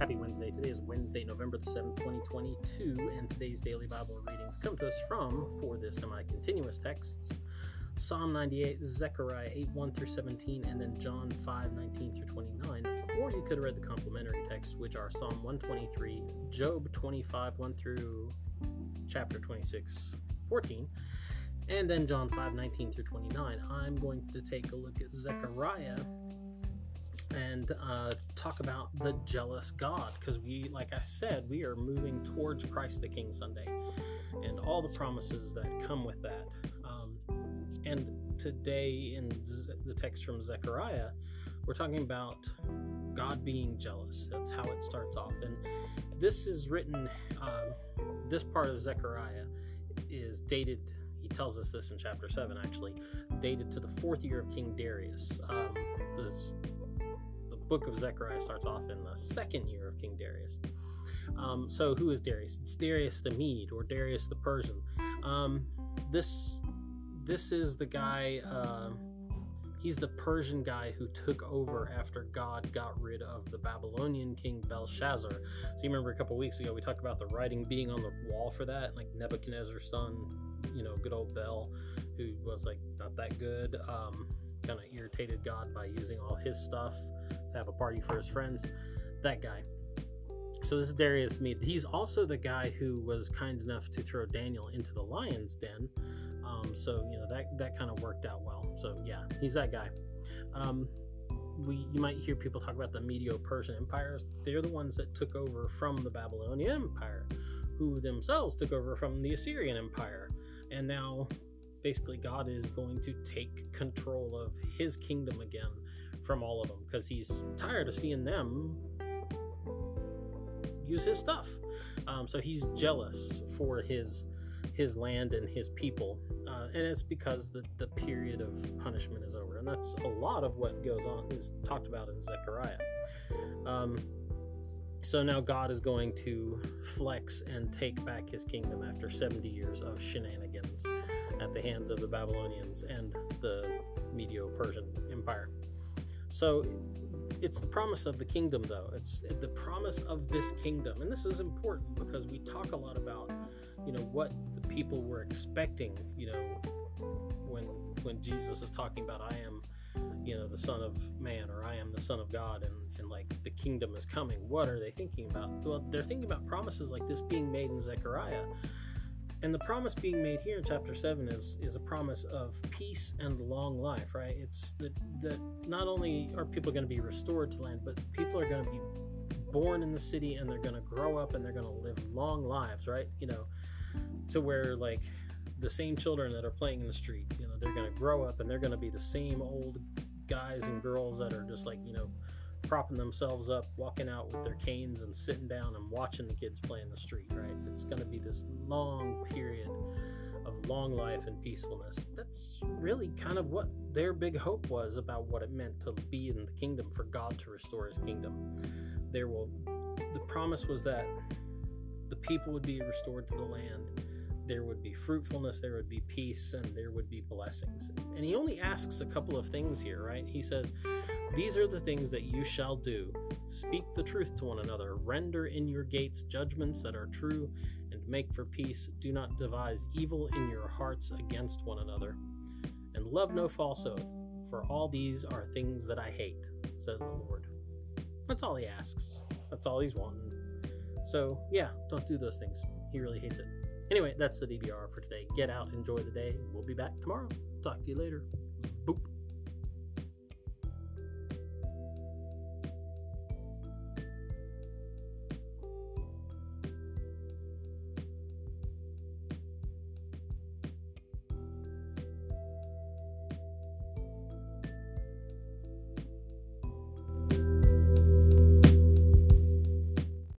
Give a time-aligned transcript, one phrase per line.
[0.00, 0.50] today.
[0.50, 4.94] Today is Wednesday, November the 7th, 2022, and today's daily Bible readings come to us
[5.06, 7.36] from, for the semi continuous texts,
[7.96, 12.86] Psalm 98, Zechariah 8, 1 through 17, and then John 5, 19 through 29.
[13.20, 18.32] Or you could read the complementary texts, which are Psalm 123, Job 25, 1 through
[19.06, 20.16] chapter 26,
[20.48, 20.88] 14,
[21.68, 23.62] and then John 5, 19 through 29.
[23.70, 25.98] I'm going to take a look at Zechariah
[27.34, 32.22] and uh, talk about the jealous God because we, like I said, we are moving
[32.24, 33.66] towards Christ the King Sunday
[34.42, 36.46] and all the promises that come with that.
[36.84, 37.16] Um,
[37.84, 38.06] and
[38.38, 41.10] today, in Z- the text from Zechariah,
[41.66, 42.48] we're talking about
[43.14, 44.28] God being jealous.
[44.30, 45.34] That's how it starts off.
[45.42, 45.56] And
[46.18, 47.08] this is written,
[47.40, 49.44] um, this part of Zechariah
[50.10, 50.80] is dated
[51.20, 52.94] he tells us this in chapter 7 actually
[53.40, 55.74] dated to the fourth year of king darius um,
[56.16, 56.54] this
[57.70, 60.58] book of Zechariah starts off in the second year of King Darius.
[61.38, 62.58] Um, so, who is Darius?
[62.60, 64.82] It's Darius the Mede or Darius the Persian.
[65.22, 65.64] Um,
[66.10, 66.60] this
[67.22, 68.40] this is the guy.
[68.44, 68.90] Uh,
[69.80, 74.60] he's the Persian guy who took over after God got rid of the Babylonian king
[74.68, 75.30] Belshazzar.
[75.30, 78.10] So you remember a couple weeks ago we talked about the writing being on the
[78.28, 80.26] wall for that, like Nebuchadnezzar's son,
[80.74, 81.70] you know, good old Bel,
[82.16, 83.76] who was like not that good.
[83.88, 84.26] Um,
[84.66, 86.94] kind of irritated God by using all his stuff
[87.54, 88.64] have a party for his friends.
[89.22, 89.62] That guy.
[90.62, 91.58] So this is Darius Mede.
[91.62, 95.88] He's also the guy who was kind enough to throw Daniel into the lion's den.
[96.44, 98.66] Um, so you know that that kind of worked out well.
[98.76, 99.88] So yeah, he's that guy.
[100.54, 100.88] Um,
[101.66, 104.26] we you might hear people talk about the Medo-Persian empires.
[104.44, 107.26] They're the ones that took over from the Babylonian Empire,
[107.78, 110.30] who themselves took over from the Assyrian Empire,
[110.70, 111.28] and now
[111.82, 115.70] basically God is going to take control of His kingdom again
[116.22, 118.76] from all of them because he's tired of seeing them
[120.86, 121.48] use his stuff.
[122.06, 124.24] Um, so he's jealous for his
[124.74, 126.18] his land and his people,
[126.48, 130.44] uh, and it's because the the period of punishment is over, and that's a lot
[130.44, 132.78] of what goes on is talked about in Zechariah.
[133.66, 133.98] Um,
[135.02, 136.60] so now God is going to
[136.94, 140.86] flex and take back his kingdom after 70 years of shenanigans
[141.40, 143.80] at the hands of the Babylonians and the
[144.12, 145.50] Medo Persian Empire.
[146.28, 146.64] So
[147.42, 148.90] it's the promise of the kingdom, though.
[148.94, 151.00] It's the promise of this kingdom.
[151.02, 153.30] And this is important because we talk a lot about,
[153.86, 156.60] you know, what the people were expecting, you know,
[157.48, 157.64] when
[158.02, 159.62] when Jesus is talking about I am,
[160.24, 163.08] you know, the Son of Man or I am the Son of God and, and
[163.08, 164.38] like the kingdom is coming.
[164.48, 165.50] What are they thinking about?
[165.64, 168.44] Well, they're thinking about promises like this being made in Zechariah
[169.42, 173.14] and the promise being made here in chapter 7 is is a promise of peace
[173.18, 174.36] and long life right?
[174.38, 174.92] It's that
[175.22, 178.64] that not only are people going to be restored to land but people are going
[178.64, 178.80] to be
[179.52, 181.98] born in the city and they're going to grow up and they're going to live
[182.12, 183.06] long lives right?
[183.18, 183.46] You know
[184.30, 185.02] to where like
[185.58, 188.22] the same children that are playing in the street you know they're going to grow
[188.22, 189.78] up and they're going to be the same old
[190.26, 192.08] guys and girls that are just like you know
[192.62, 196.60] propping themselves up, walking out with their canes and sitting down and watching the kids
[196.60, 197.56] play in the street, right?
[197.72, 199.70] It's going to be this long period
[200.46, 202.06] of long life and peacefulness.
[202.14, 206.28] That's really kind of what their big hope was about what it meant to be
[206.28, 208.60] in the kingdom, for God to restore his kingdom.
[209.12, 209.48] There will,
[210.12, 211.06] the promise was that
[212.08, 214.02] the people would be restored to the land
[214.50, 217.92] there would be fruitfulness, there would be peace, and there would be blessings.
[218.16, 220.28] And he only asks a couple of things here, right?
[220.28, 220.72] He says,
[221.36, 223.12] These are the things that you shall do.
[223.46, 227.48] Speak the truth to one another, render in your gates judgments that are true,
[227.92, 228.88] and make for peace.
[228.98, 232.16] Do not devise evil in your hearts against one another.
[232.96, 234.04] And love no false oath,
[234.48, 236.42] for all these are things that I hate,
[236.78, 237.46] says the Lord.
[238.26, 239.22] That's all he asks.
[239.48, 240.32] That's all he's wanting.
[241.04, 242.60] So, yeah, don't do those things.
[242.92, 243.46] He really hates it.
[243.90, 245.26] Anyway, that's the DBR for today.
[245.36, 246.36] Get out, enjoy the day.
[246.52, 247.28] We'll be back tomorrow.
[247.62, 248.22] Talk to you later.
[248.84, 249.00] Boop.